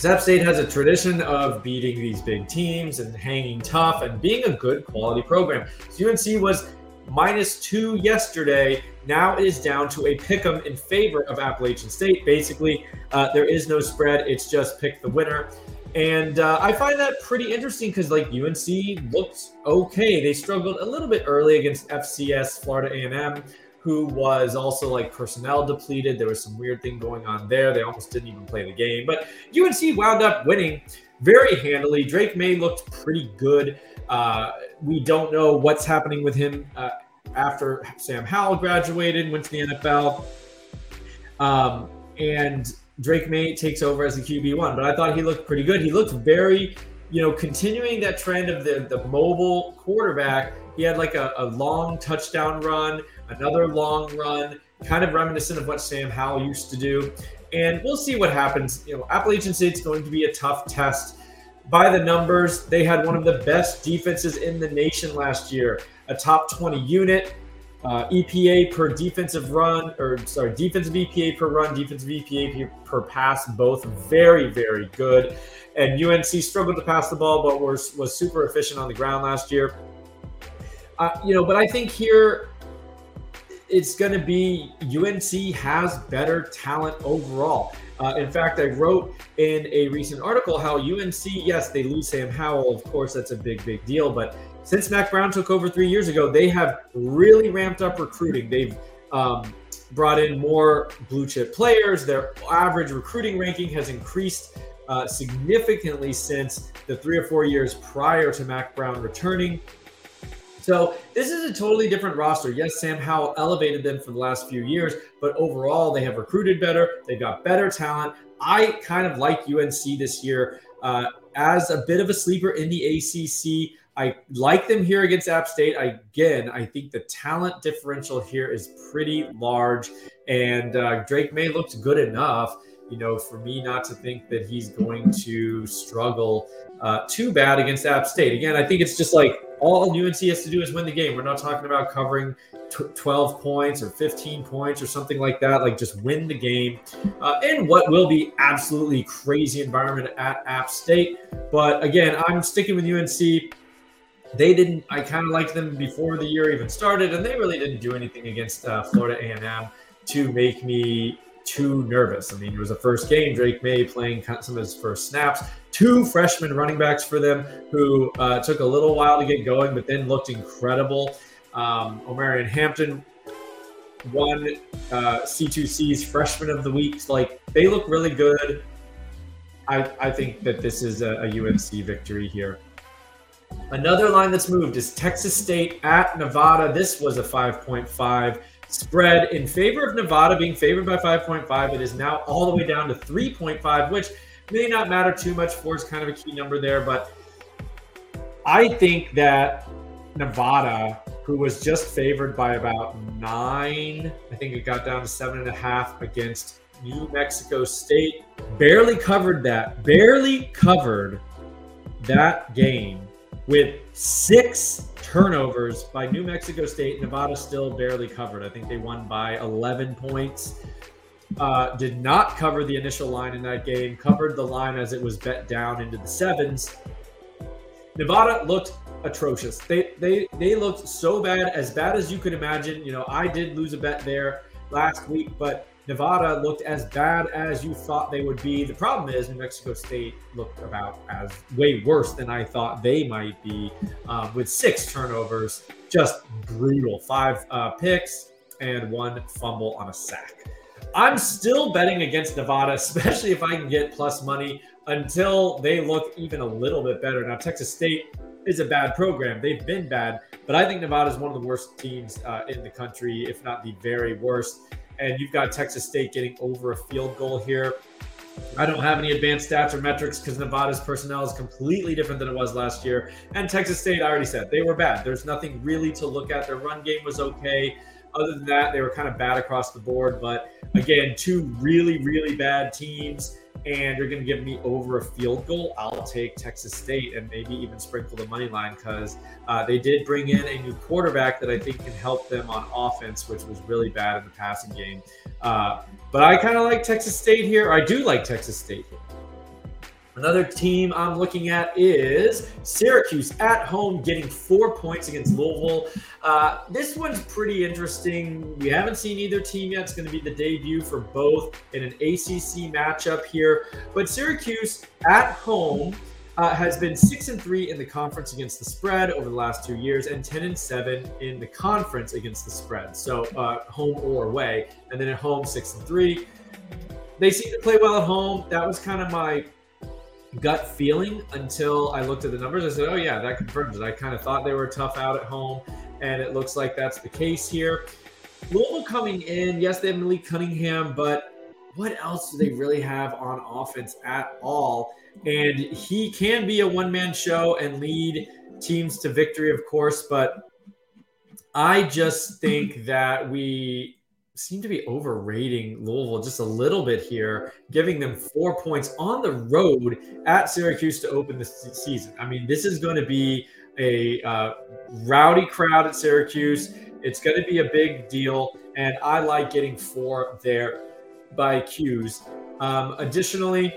App 0.04 0.20
State 0.20 0.42
has 0.42 0.58
a 0.58 0.66
tradition 0.66 1.22
of 1.22 1.62
beating 1.62 1.98
these 1.98 2.22
big 2.22 2.48
teams 2.48 3.00
and 3.00 3.16
hanging 3.16 3.62
tough 3.62 4.02
and 4.02 4.20
being 4.20 4.44
a 4.46 4.54
good 4.54 4.86
quality 4.86 5.22
program. 5.22 5.68
So 5.90 6.10
UNC 6.10 6.42
was 6.42 6.74
minus 7.08 7.60
two 7.60 7.98
yesterday. 7.98 8.84
Now 9.06 9.38
it 9.38 9.46
is 9.46 9.62
down 9.62 9.90
to 9.90 10.08
a 10.08 10.16
pick 10.16 10.46
'em 10.46 10.62
in 10.66 10.76
favor 10.76 11.24
of 11.26 11.40
Appalachian 11.40 11.90
State. 11.90 12.26
Basically, 12.26 12.86
uh, 13.12 13.32
there 13.34 13.46
is 13.46 13.68
no 13.68 13.80
spread. 13.80 14.28
It's 14.28 14.50
just 14.50 14.80
pick 14.80 15.02
the 15.02 15.10
winner. 15.10 15.50
And 15.94 16.40
uh, 16.40 16.58
I 16.62 16.72
find 16.72 17.00
that 17.00 17.22
pretty 17.22 17.54
interesting 17.54 17.90
because 17.90 18.10
like 18.10 18.28
UNC 18.28 19.14
looked 19.14 19.52
okay. 19.66 20.24
They 20.24 20.34
struggled 20.34 20.78
a 20.80 20.86
little 20.86 21.08
bit 21.08 21.24
early 21.28 21.60
against 21.60 21.90
FCS 21.90 22.64
Florida 22.64 22.96
A&M 22.96 23.44
who 23.82 24.06
was 24.06 24.56
also 24.56 24.88
like 24.90 25.12
personnel 25.12 25.66
depleted. 25.66 26.20
There 26.20 26.28
was 26.28 26.44
some 26.44 26.58
weird 26.58 26.82
thing 26.82 27.00
going 27.00 27.26
on 27.26 27.50
there. 27.50 27.74
They 27.74 27.82
almost 27.82 28.12
didn't 28.12 28.28
even 28.30 28.46
play 28.46 28.64
the 28.64 28.74
game. 28.74 29.08
But 29.08 29.28
UNC 29.58 29.98
wound 29.98 30.22
up 30.22 30.46
winning 30.46 30.82
very 31.22 31.56
handily. 31.62 32.04
Drake 32.04 32.38
Maye 32.38 32.58
looked 32.58 32.92
pretty 32.92 33.32
good. 33.38 33.80
Uh, 34.08 34.52
we 34.82 35.00
don't 35.00 35.32
know 35.32 35.54
what's 35.58 35.84
happening 35.84 36.24
with 36.24 36.36
him 36.36 36.68
uh, 36.76 36.90
after 37.36 37.84
Sam 37.98 38.24
Howell 38.24 38.58
graduated, 38.58 39.32
went 39.32 39.46
to 39.46 39.52
the 39.52 39.68
NFL. 39.68 40.26
Um, 41.40 41.90
and 42.20 42.72
Drake 43.00 43.30
Maye 43.30 43.56
takes 43.56 43.82
over 43.82 44.06
as 44.06 44.16
the 44.16 44.22
QB1. 44.22 44.76
But 44.76 44.86
I 44.86 44.96
thought 44.96 45.16
he 45.16 45.24
looked 45.24 45.48
pretty 45.48 45.64
good. 45.64 45.82
He 45.82 45.92
looked 45.92 46.12
very, 46.12 46.76
you 47.12 47.22
know, 47.22 47.32
continuing 47.32 48.00
that 48.02 48.18
trend 48.18 48.50
of 48.50 48.64
the, 48.64 48.88
the 48.90 49.06
mobile 49.08 49.74
quarterback. 49.78 50.54
He 50.78 50.84
had 50.84 50.98
like 50.98 51.16
a, 51.16 51.34
a 51.38 51.46
long 51.46 52.00
touchdown 52.00 52.62
run 52.62 53.02
another 53.32 53.68
long 53.68 54.16
run, 54.16 54.60
kind 54.86 55.04
of 55.04 55.14
reminiscent 55.14 55.60
of 55.60 55.68
what 55.68 55.82
Sam 55.82 56.10
Howell 56.10 56.46
used 56.46 56.70
to 56.72 56.78
do. 56.78 57.12
And 57.54 57.82
we'll 57.84 57.98
see 57.98 58.16
what 58.16 58.32
happens. 58.32 58.84
You 58.88 58.98
know, 58.98 59.08
Appalachian 59.10 59.54
State's 59.54 59.82
going 59.82 60.04
to 60.04 60.10
be 60.10 60.26
a 60.26 60.34
tough 60.34 60.66
test. 60.66 61.18
By 61.70 61.96
the 61.96 62.04
numbers, 62.04 62.66
they 62.66 62.84
had 62.84 63.06
one 63.06 63.16
of 63.16 63.24
the 63.24 63.40
best 63.46 63.84
defenses 63.84 64.38
in 64.38 64.60
the 64.60 64.70
nation 64.70 65.16
last 65.16 65.52
year, 65.52 65.82
a 66.08 66.16
top 66.16 66.50
20 66.52 66.80
unit. 66.80 67.36
Uh, 67.84 68.08
EPA 68.10 68.72
per 68.72 68.90
defensive 68.90 69.50
run, 69.50 69.96
or 69.98 70.16
sorry, 70.28 70.54
defensive 70.54 70.94
EPA 70.94 71.36
per 71.36 71.48
run, 71.48 71.74
defensive 71.74 72.10
EPA 72.10 72.70
per 72.86 73.02
pass, 73.02 73.48
both 73.54 73.86
very, 74.08 74.52
very 74.52 74.88
good. 74.96 75.36
And 75.76 76.04
UNC 76.04 76.26
struggled 76.26 76.76
to 76.76 76.82
pass 76.82 77.10
the 77.10 77.16
ball, 77.16 77.44
but 77.44 77.62
was 77.62 77.96
was 77.96 78.16
super 78.16 78.46
efficient 78.46 78.80
on 78.80 78.88
the 78.88 78.94
ground 78.94 79.24
last 79.24 79.52
year. 79.52 79.76
Uh, 81.00 81.20
you 81.26 81.34
know, 81.34 81.46
but 81.46 81.56
I 81.56 81.66
think 81.66 81.90
here 81.90 82.50
it's 83.70 83.96
going 83.96 84.12
to 84.12 84.20
be 84.20 84.72
UNC 84.84 85.56
has 85.56 85.98
better 86.10 86.44
talent 86.44 86.96
overall. 87.04 87.74
Uh, 88.00 88.16
in 88.18 88.30
fact, 88.30 88.60
I 88.60 88.66
wrote 88.66 89.16
in 89.38 89.68
a 89.68 89.88
recent 89.88 90.22
article 90.22 90.58
how 90.58 90.78
UNC, 90.78 91.24
yes, 91.26 91.70
they 91.70 91.84
lose 91.84 92.10
Sam 92.10 92.30
Howell. 92.30 92.76
Of 92.76 92.84
course, 92.84 93.14
that's 93.14 93.32
a 93.32 93.36
big, 93.36 93.64
big 93.64 93.86
deal. 93.86 94.12
But 94.12 94.36
since 94.64 94.90
Mack 94.90 95.12
Brown 95.12 95.32
took 95.32 95.50
over 95.50 95.70
three 95.70 95.88
years 95.88 96.08
ago, 96.08 96.32
they 96.32 96.50
have 96.50 96.80
really 96.94 97.50
ramped 97.50 97.82
up 97.82 98.00
recruiting. 98.00 98.50
They've 98.50 98.76
um, 99.12 99.54
brought 99.92 100.20
in 100.20 100.40
more 100.40 100.92
blue 101.10 101.26
chip 101.26 101.54
players. 101.54 102.06
Their 102.06 102.34
average 102.52 102.92
recruiting 102.92 103.38
ranking 103.38 103.70
has 103.70 103.90
increased 103.90 104.58
uh, 104.88 105.08
significantly 105.08 106.14
since 106.14 106.72
the 106.88 106.96
three 106.96 107.18
or 107.18 107.24
four 107.24 107.46
years 107.46 107.76
prior 107.76 108.32
to 108.34 108.46
Mack 108.46 108.76
Brown 108.76 109.02
returning. 109.02 109.60
So 110.62 110.94
this 111.16 111.32
is 111.32 111.50
a 111.50 111.54
totally 111.54 111.90
different 111.90 112.16
roster. 112.16 112.52
Yes, 112.52 112.80
Sam 112.80 112.98
Howell 112.98 113.34
elevated 113.38 113.84
them 113.84 114.00
for 114.00 114.12
the 114.12 114.20
last 114.20 114.48
few 114.48 114.64
years, 114.64 114.94
but 115.20 115.36
overall 115.36 115.92
they 115.92 116.04
have 116.04 116.18
recruited 116.18 116.60
better. 116.60 117.02
They've 117.08 117.20
got 117.20 117.44
better 117.44 117.70
talent. 117.70 118.14
I 118.40 118.80
kind 118.84 119.08
of 119.08 119.18
like 119.18 119.42
UNC 119.48 119.98
this 119.98 120.24
year 120.24 120.62
uh, 120.84 121.06
as 121.36 121.72
a 121.72 121.84
bit 121.88 122.00
of 122.00 122.10
a 122.10 122.14
sleeper 122.14 122.52
in 122.52 122.70
the 122.70 122.98
ACC. 122.98 123.78
I 123.98 124.16
like 124.32 124.68
them 124.68 124.86
here 124.86 125.02
against 125.02 125.28
App 125.28 125.48
State. 125.48 125.76
Again, 125.78 126.50
I 126.50 126.66
think 126.66 126.92
the 126.92 127.02
talent 127.02 127.62
differential 127.62 128.22
here 128.22 128.48
is 128.48 128.70
pretty 128.92 129.28
large, 129.34 129.90
and 130.28 130.76
uh, 130.76 131.04
Drake 131.04 131.34
Maye 131.34 131.50
looks 131.50 131.76
good 131.76 131.98
enough 131.98 132.56
you 132.92 132.98
know, 132.98 133.18
for 133.18 133.40
me 133.40 133.64
not 133.64 133.86
to 133.86 133.96
think 133.96 134.28
that 134.30 134.46
he's 134.46 134.70
going 134.70 135.12
to 135.24 135.66
struggle 135.66 136.50
uh, 136.82 137.06
too 137.08 137.32
bad 137.32 137.58
against 137.58 137.86
App 137.86 138.06
State. 138.06 138.34
Again, 138.34 138.56
I 138.56 138.68
think 138.68 138.82
it's 138.82 138.98
just 138.98 139.14
like 139.14 139.42
all 139.60 139.90
UNC 139.90 140.20
has 140.20 140.44
to 140.44 140.50
do 140.50 140.62
is 140.62 140.74
win 140.74 140.86
the 140.86 140.92
game. 140.92 141.16
We're 141.16 141.24
not 141.24 141.38
talking 141.38 141.66
about 141.66 141.90
covering 141.90 142.36
t- 142.70 142.84
12 142.94 143.40
points 143.40 143.82
or 143.82 143.90
15 143.92 144.44
points 144.44 144.82
or 144.82 144.88
something 144.88 145.20
like 145.20 145.40
that. 145.40 145.62
Like 145.62 145.78
just 145.78 146.02
win 146.02 146.28
the 146.28 146.38
game 146.38 146.80
uh, 147.22 147.40
in 147.44 147.66
what 147.66 147.90
will 147.90 148.10
be 148.10 148.34
absolutely 148.40 149.04
crazy 149.04 149.62
environment 149.62 150.10
at 150.18 150.44
App 150.46 150.70
State. 150.70 151.18
But 151.52 151.84
again, 151.84 152.22
I'm 152.28 152.44
sticking 152.44 152.76
with 152.76 152.86
UNC. 152.86 153.54
They 154.34 154.54
didn't. 154.54 154.84
I 154.90 155.02
kind 155.02 155.26
of 155.26 155.32
liked 155.32 155.54
them 155.54 155.76
before 155.76 156.18
the 156.18 156.26
year 156.26 156.52
even 156.52 156.68
started, 156.68 157.14
and 157.14 157.26
they 157.26 157.38
really 157.38 157.60
didn't 157.60 157.80
do 157.80 157.96
anything 157.96 158.28
against 158.28 158.66
uh, 158.66 158.84
Florida 158.84 159.18
A&M 159.22 159.70
to 160.08 160.32
make 160.32 160.64
me 160.64 161.20
too 161.52 161.84
nervous. 161.84 162.34
I 162.34 162.38
mean, 162.38 162.54
it 162.54 162.60
was 162.60 162.70
the 162.70 162.76
first 162.76 163.10
game. 163.10 163.36
Drake 163.36 163.62
Maye 163.62 163.84
playing 163.84 164.24
some 164.24 164.56
of 164.56 164.64
his 164.64 164.74
first 164.74 165.10
snaps. 165.10 165.44
Two 165.72 166.06
freshman 166.06 166.54
running 166.54 166.78
backs 166.78 167.04
for 167.04 167.20
them 167.20 167.44
who 167.72 168.12
uh, 168.20 168.40
took 168.40 168.62
a 168.62 168.66
little 168.66 168.96
while 168.96 169.20
to 169.20 169.26
get 169.26 169.44
going, 169.44 169.74
but 169.74 169.86
then 169.86 170.08
looked 170.08 170.30
incredible. 170.30 171.18
Um, 171.54 172.00
Omarion 172.02 172.48
Hampton 172.48 173.04
won 174.14 174.48
uh, 174.92 175.20
C2C's 175.24 176.04
freshman 176.04 176.50
of 176.50 176.64
the 176.64 176.72
week. 176.72 177.10
Like 177.10 177.42
they 177.48 177.68
look 177.68 177.88
really 177.88 178.12
good. 178.16 178.64
I, 179.68 179.90
I 180.00 180.10
think 180.12 180.44
that 180.44 180.62
this 180.62 180.84
is 180.84 181.02
a, 181.02 181.16
a 181.24 181.28
UNC 181.28 181.86
victory 181.86 182.28
here. 182.28 182.60
Another 183.72 184.10
line 184.10 184.32
that's 184.32 184.48
moved 184.48 184.78
is 184.78 184.94
Texas 184.94 185.36
State 185.36 185.82
at 185.84 186.18
Nevada. 186.18 186.74
This 186.74 187.02
was 187.02 187.18
a 187.18 187.24
5.5 187.24 188.42
spread 188.74 189.32
in 189.34 189.46
favor 189.46 189.86
of 189.86 189.96
Nevada 189.96 190.38
being 190.38 190.56
favored 190.56 190.86
by 190.86 190.98
5.5. 190.98 191.74
It 191.74 191.82
is 191.82 191.94
now 191.94 192.18
all 192.28 192.50
the 192.50 192.56
way 192.56 192.66
down 192.66 192.88
to 192.88 192.96
3.5, 192.96 193.92
which 193.92 194.08
may 194.52 194.68
not 194.68 194.90
matter 194.90 195.12
too 195.12 195.34
much. 195.34 195.54
Four 195.54 195.76
is 195.76 195.84
kind 195.84 196.04
of 196.04 196.10
a 196.10 196.14
key 196.14 196.32
number 196.32 196.60
there, 196.60 196.82
but 196.82 197.14
I 198.46 198.70
think 198.70 199.14
that 199.14 199.70
Nevada, 200.16 201.02
who 201.24 201.38
was 201.38 201.62
just 201.62 201.88
favored 201.88 202.36
by 202.36 202.56
about 202.56 203.02
nine, 203.20 204.12
I 204.32 204.36
think 204.36 204.54
it 204.54 204.62
got 204.62 204.86
down 204.86 205.02
to 205.02 205.08
seven 205.08 205.40
and 205.40 205.48
a 205.48 205.54
half 205.54 206.02
against 206.02 206.62
New 206.84 207.10
Mexico 207.14 207.64
State, 207.64 208.24
barely 208.58 208.96
covered 208.96 209.44
that, 209.44 209.84
barely 209.84 210.46
covered 210.54 211.22
that 212.04 212.54
game 212.56 213.08
with 213.48 213.80
six 213.94 214.88
turnovers 215.02 215.84
by 215.86 216.08
New 216.08 216.24
Mexico 216.24 216.66
State. 216.66 217.02
Nevada 217.02 217.36
still 217.36 217.70
barely 217.70 218.08
covered. 218.08 218.44
I 218.44 218.50
think 218.50 218.68
they 218.68 218.78
won 218.78 219.08
by 219.08 219.38
11 219.40 219.96
points. 219.96 220.62
Uh, 221.40 221.76
did 221.78 222.02
not 222.02 222.38
cover 222.38 222.64
the 222.64 222.76
initial 222.76 223.08
line 223.08 223.34
in 223.34 223.42
that 223.42 223.66
game, 223.66 223.96
covered 223.96 224.36
the 224.36 224.46
line 224.46 224.78
as 224.78 224.92
it 224.92 225.02
was 225.02 225.18
bet 225.18 225.48
down 225.48 225.82
into 225.82 225.98
the 225.98 226.08
sevens. 226.08 226.76
Nevada 227.98 228.46
looked 228.46 228.74
atrocious. 229.04 229.58
They 229.60 229.92
they 229.98 230.28
they 230.38 230.56
looked 230.56 230.88
so 230.88 231.22
bad, 231.22 231.50
as 231.50 231.72
bad 231.72 231.96
as 231.96 232.12
you 232.12 232.18
could 232.18 232.34
imagine. 232.34 232.86
You 232.86 232.92
know, 232.92 233.06
I 233.08 233.28
did 233.28 233.58
lose 233.58 233.74
a 233.74 233.78
bet 233.78 234.02
there 234.02 234.44
last 234.72 235.08
week, 235.10 235.30
but 235.38 235.68
Nevada 235.92 236.42
looked 236.42 236.62
as 236.62 236.86
bad 236.86 237.28
as 237.34 237.66
you 237.66 237.74
thought 237.74 238.12
they 238.12 238.22
would 238.22 238.42
be. 238.42 238.64
The 238.64 238.74
problem 238.74 239.14
is 239.14 239.28
New 239.28 239.36
Mexico 239.36 239.74
State 239.74 240.16
looked 240.36 240.60
about 240.60 241.00
as 241.10 241.30
way 241.58 241.84
worse 241.86 242.14
than 242.14 242.30
I 242.30 242.46
thought 242.46 242.82
they 242.82 243.10
might 243.10 243.44
be, 243.44 243.74
um, 244.08 244.34
with 244.34 244.48
six 244.48 244.90
turnovers, 244.94 245.64
just 245.90 246.22
brutal. 246.46 247.00
Five 247.00 247.46
uh, 247.52 247.72
picks 247.72 248.32
and 248.62 248.90
one 248.90 249.22
fumble 249.28 249.76
on 249.76 249.90
a 249.90 249.94
sack. 249.94 250.46
I'm 250.96 251.18
still 251.18 251.74
betting 251.74 252.04
against 252.04 252.38
Nevada, 252.38 252.72
especially 252.76 253.32
if 253.32 253.44
I 253.44 253.58
can 253.58 253.68
get 253.68 253.92
plus 253.92 254.24
money 254.24 254.62
until 254.88 255.58
they 255.58 255.86
look 255.86 256.14
even 256.16 256.40
a 256.40 256.46
little 256.46 256.82
bit 256.82 257.02
better. 257.02 257.28
Now, 257.28 257.36
Texas 257.36 257.70
State 257.70 258.16
is 258.46 258.62
a 258.62 258.66
bad 258.66 258.96
program. 258.96 259.42
They've 259.42 259.66
been 259.66 259.90
bad, 259.90 260.22
but 260.48 260.56
I 260.56 260.66
think 260.66 260.80
Nevada 260.80 261.10
is 261.10 261.18
one 261.18 261.36
of 261.36 261.42
the 261.42 261.46
worst 261.46 261.78
teams 261.78 262.24
uh, 262.24 262.44
in 262.48 262.64
the 262.64 262.70
country, 262.70 263.26
if 263.26 263.44
not 263.44 263.62
the 263.62 263.76
very 263.82 264.14
worst 264.14 264.62
and 265.02 265.20
you've 265.20 265.32
got 265.32 265.52
Texas 265.52 265.84
State 265.86 266.14
getting 266.14 266.38
over 266.40 266.72
a 266.72 266.78
field 266.78 267.18
goal 267.18 267.40
here. 267.40 267.76
I 268.58 268.66
don't 268.66 268.82
have 268.82 269.00
any 269.00 269.12
advanced 269.12 269.50
stats 269.50 269.74
or 269.74 269.82
metrics 269.82 270.20
because 270.20 270.38
Nevada's 270.38 270.80
personnel 270.80 271.24
is 271.26 271.34
completely 271.34 271.96
different 271.96 272.20
than 272.20 272.30
it 272.30 272.36
was 272.36 272.56
last 272.56 272.86
year. 272.86 273.12
And 273.36 273.50
Texas 273.50 273.80
State, 273.80 274.02
I 274.02 274.10
already 274.10 274.26
said, 274.26 274.50
they 274.52 274.62
were 274.62 274.76
bad. 274.76 275.04
There's 275.04 275.26
nothing 275.26 275.62
really 275.64 275.92
to 275.94 276.08
look 276.08 276.32
at. 276.32 276.48
Their 276.48 276.56
run 276.56 276.82
game 276.84 277.04
was 277.04 277.20
okay. 277.20 277.76
Other 278.14 278.34
than 278.34 278.46
that, 278.46 278.74
they 278.74 278.82
were 278.82 278.90
kind 278.90 279.08
of 279.08 279.18
bad 279.18 279.38
across 279.38 279.72
the 279.72 279.80
board. 279.80 280.22
But 280.22 280.52
again, 280.76 281.16
two 281.18 281.44
really, 281.60 282.04
really 282.04 282.36
bad 282.36 282.72
teams 282.72 283.38
and 283.66 283.98
you're 283.98 284.10
going 284.10 284.20
to 284.20 284.26
give 284.26 284.44
me 284.44 284.60
over 284.64 284.98
a 284.98 285.04
field 285.04 285.46
goal, 285.46 285.74
I'll 285.78 286.04
take 286.04 286.36
Texas 286.36 286.74
State 286.74 287.16
and 287.16 287.30
maybe 287.30 287.54
even 287.56 287.80
sprinkle 287.80 288.18
the 288.18 288.28
money 288.28 288.50
line 288.50 288.74
because 288.76 289.18
uh, 289.48 289.66
they 289.66 289.78
did 289.78 290.06
bring 290.06 290.30
in 290.30 290.46
a 290.48 290.62
new 290.64 290.74
quarterback 290.74 291.40
that 291.42 291.50
I 291.50 291.60
think 291.60 291.84
can 291.84 291.94
help 291.94 292.28
them 292.28 292.50
on 292.50 292.66
offense, 292.74 293.30
which 293.30 293.44
was 293.44 293.62
really 293.68 293.90
bad 293.90 294.18
in 294.18 294.24
the 294.26 294.32
passing 294.32 294.76
game. 294.76 295.04
Uh, 295.42 295.84
but 296.12 296.24
I 296.24 296.38
kind 296.38 296.58
of 296.58 296.64
like 296.64 296.84
Texas 296.84 297.18
State 297.18 297.46
here. 297.46 297.72
I 297.72 297.84
do 297.84 298.04
like 298.04 298.24
Texas 298.24 298.58
State 298.58 298.86
here. 298.90 299.00
Another 300.16 300.44
team 300.44 300.92
I'm 300.94 301.18
looking 301.18 301.50
at 301.50 301.78
is 301.78 302.50
Syracuse 302.64 303.34
at 303.40 303.66
home 303.66 304.02
getting 304.02 304.28
four 304.28 304.76
points 304.76 305.08
against 305.08 305.38
Louisville. 305.38 305.88
Uh, 306.22 306.60
this 306.70 306.98
one's 306.98 307.22
pretty 307.22 307.64
interesting. 307.64 308.60
We 308.60 308.70
haven't 308.70 308.98
seen 308.98 309.18
either 309.20 309.40
team 309.40 309.72
yet. 309.72 309.84
It's 309.84 309.94
going 309.94 310.06
to 310.06 310.12
be 310.12 310.20
the 310.20 310.36
debut 310.36 310.82
for 310.82 311.00
both 311.00 311.64
in 311.72 311.84
an 311.84 311.94
ACC 311.94 312.74
matchup 312.74 313.24
here. 313.26 313.68
But 313.94 314.10
Syracuse 314.10 314.86
at 315.08 315.32
home 315.32 315.96
uh, 316.38 316.54
has 316.56 316.78
been 316.78 316.98
six 316.98 317.30
and 317.30 317.42
three 317.42 317.72
in 317.72 317.78
the 317.78 317.86
conference 317.86 318.34
against 318.34 318.60
the 318.60 318.66
spread 318.66 319.12
over 319.12 319.30
the 319.30 319.36
last 319.36 319.66
two 319.66 319.76
years, 319.76 320.08
and 320.08 320.26
ten 320.26 320.44
and 320.44 320.58
seven 320.58 321.10
in 321.22 321.40
the 321.40 321.48
conference 321.48 322.14
against 322.14 322.44
the 322.44 322.52
spread. 322.52 322.98
So 322.98 323.24
uh, 323.38 323.64
home 323.70 323.98
or 324.04 324.26
away, 324.26 324.70
and 324.92 325.00
then 325.00 325.08
at 325.08 325.20
home 325.20 325.46
six 325.46 325.76
and 325.76 325.84
three. 325.84 326.28
They 327.20 327.32
seem 327.32 327.54
to 327.54 327.60
play 327.60 327.78
well 327.80 327.98
at 327.98 328.04
home. 328.04 328.46
That 328.50 328.66
was 328.66 328.80
kind 328.80 329.02
of 329.02 329.12
my 329.12 329.46
gut 330.40 330.68
feeling 330.68 331.22
until 331.34 331.92
I 331.92 332.02
looked 332.02 332.26
at 332.26 332.32
the 332.32 332.38
numbers. 332.38 332.64
I 332.64 332.76
said, 332.76 332.90
oh, 332.90 332.96
yeah, 332.96 333.20
that 333.20 333.38
confirms 333.38 333.78
it. 333.78 333.84
I 333.84 333.92
kind 333.92 334.16
of 334.16 334.22
thought 334.22 334.46
they 334.46 334.54
were 334.54 334.68
tough 334.68 334.98
out 334.98 335.16
at 335.18 335.24
home, 335.24 335.62
and 336.02 336.22
it 336.22 336.34
looks 336.34 336.56
like 336.56 336.76
that's 336.76 337.00
the 337.00 337.10
case 337.10 337.50
here. 337.50 337.86
Louisville 338.50 338.84
coming 338.84 339.22
in, 339.22 339.62
yes, 339.62 339.80
they 339.80 339.90
have 339.90 339.98
Malik 339.98 340.26
Cunningham, 340.26 340.94
but 340.96 341.34
what 341.76 341.98
else 342.04 342.32
do 342.32 342.38
they 342.38 342.52
really 342.54 342.82
have 342.82 343.14
on 343.16 343.42
offense 343.46 343.96
at 344.04 344.38
all? 344.42 344.94
And 345.26 345.60
he 345.60 346.12
can 346.12 346.48
be 346.48 346.62
a 346.62 346.68
one 346.68 346.92
man 346.92 347.14
show 347.14 347.58
and 347.58 347.80
lead 347.80 348.28
teams 348.62 349.00
to 349.00 349.10
victory, 349.10 349.52
of 349.52 349.62
course, 349.70 350.08
but 350.10 350.50
I 351.54 351.84
just 351.84 352.40
think 352.40 352.86
that 352.86 353.30
we 353.30 353.98
seem 354.36 354.62
to 354.62 354.68
be 354.68 354.86
overrating 354.88 355.84
Louisville 355.84 356.22
just 356.22 356.40
a 356.40 356.44
little 356.44 356.86
bit 356.86 357.04
here, 357.04 357.54
giving 357.70 358.00
them 358.00 358.16
four 358.16 358.62
points 358.62 358.96
on 358.98 359.22
the 359.22 359.32
road 359.32 359.98
at 360.26 360.50
Syracuse 360.50 361.00
to 361.02 361.10
open 361.10 361.38
the 361.38 361.46
season. 361.46 362.14
I 362.20 362.26
mean, 362.26 362.48
this 362.48 362.64
is 362.66 362.80
going 362.80 362.96
to 362.96 363.06
be 363.06 363.48
a 363.78 364.22
uh, 364.22 364.54
rowdy 365.06 365.46
crowd 365.46 365.86
at 365.86 365.96
Syracuse. 365.96 366.74
It's 367.04 367.20
going 367.20 367.42
to 367.42 367.48
be 367.48 367.60
a 367.60 367.70
big 367.74 368.08
deal, 368.08 368.58
and 368.78 368.98
I 369.04 369.20
like 369.20 369.52
getting 369.52 369.76
four 369.76 370.38
there 370.42 370.82
by 371.36 371.62
Q's. 371.62 372.22
Um, 372.62 372.96
additionally, 373.00 373.74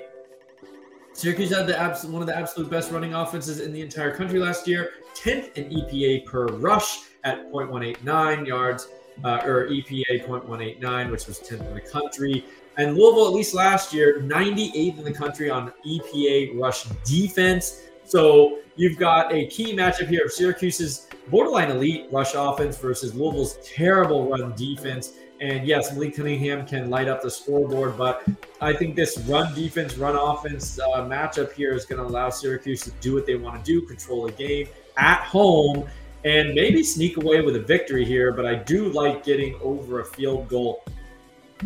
Syracuse 1.15 1.55
had 1.55 1.67
the 1.67 1.79
abs- 1.79 2.05
one 2.05 2.23
of 2.23 2.29
the 2.29 2.37
absolute 2.37 2.71
best 2.71 2.93
running 2.93 3.15
offenses 3.15 3.61
in 3.61 3.73
the 3.73 3.81
entire 3.81 4.15
country 4.15 4.39
last 4.39 4.69
year, 4.69 4.91
10th 5.17 5.55
in 5.55 5.71
EPA 5.71 6.27
per 6.27 6.47
rush 6.47 7.01
at 7.25 7.51
0.189 7.51 8.47
yards 8.47 8.89
uh, 9.23 9.41
or 9.45 9.69
EPA 9.69 10.27
0.189, 10.27 11.11
which 11.11 11.27
was 11.27 11.39
10th 11.41 11.67
in 11.67 11.75
the 11.75 11.81
country. 11.81 12.45
And 12.77 12.97
Louisville, 12.97 13.29
at 13.29 13.33
least 13.33 13.55
last 13.55 13.93
year, 13.93 14.21
98th 14.21 14.99
in 14.99 15.05
the 15.05 15.13
country 15.13 15.51
on 15.51 15.73
EPA 15.87 16.59
rush 16.59 16.85
defense. 17.05 17.83
So 18.05 18.59
you've 18.77 18.99
got 18.99 19.33
a 19.33 19.47
key 19.47 19.75
matchup 19.77 20.09
here 20.09 20.25
of 20.25 20.33
Syracuse's 20.33 21.09
borderline 21.31 21.71
elite 21.71 22.09
rush 22.11 22.33
offense 22.35 22.77
versus 22.77 23.15
Louisville's 23.15 23.59
terrible 23.65 24.29
run 24.29 24.55
defense. 24.57 25.15
And 25.41 25.67
yes, 25.67 25.93
Malik 25.93 26.17
Cunningham 26.17 26.67
can 26.67 26.91
light 26.91 27.09
up 27.09 27.21
the 27.21 27.31
scoreboard, 27.31 27.97
but 27.99 28.27
I 28.61 28.73
think 28.73 28.95
this 28.95 29.19
run 29.19 29.55
defense, 29.55 29.97
run 29.97 30.17
offense 30.17 30.79
uh, 30.79 31.03
matchup 31.03 31.53
here 31.53 31.75
is 31.75 31.85
going 31.85 32.01
to 32.01 32.07
allow 32.07 32.31
Syracuse 32.31 32.83
to 32.83 32.91
do 33.01 33.15
what 33.15 33.27
they 33.27 33.35
want 33.35 33.63
to 33.63 33.65
do, 33.65 33.83
control 33.83 34.27
the 34.27 34.33
game 34.33 34.69
at 34.97 35.21
home, 35.21 35.87
and 36.25 36.55
maybe 36.55 36.83
sneak 36.83 37.17
away 37.17 37.43
with 37.43 37.57
a 37.57 37.61
victory 37.61 38.05
here. 38.05 38.33
But 38.33 38.47
I 38.47 38.55
do 38.55 38.89
like 38.89 39.25
getting 39.25 39.59
over 39.63 40.01
a 40.01 40.05
field 40.05 40.49
goal 40.49 40.85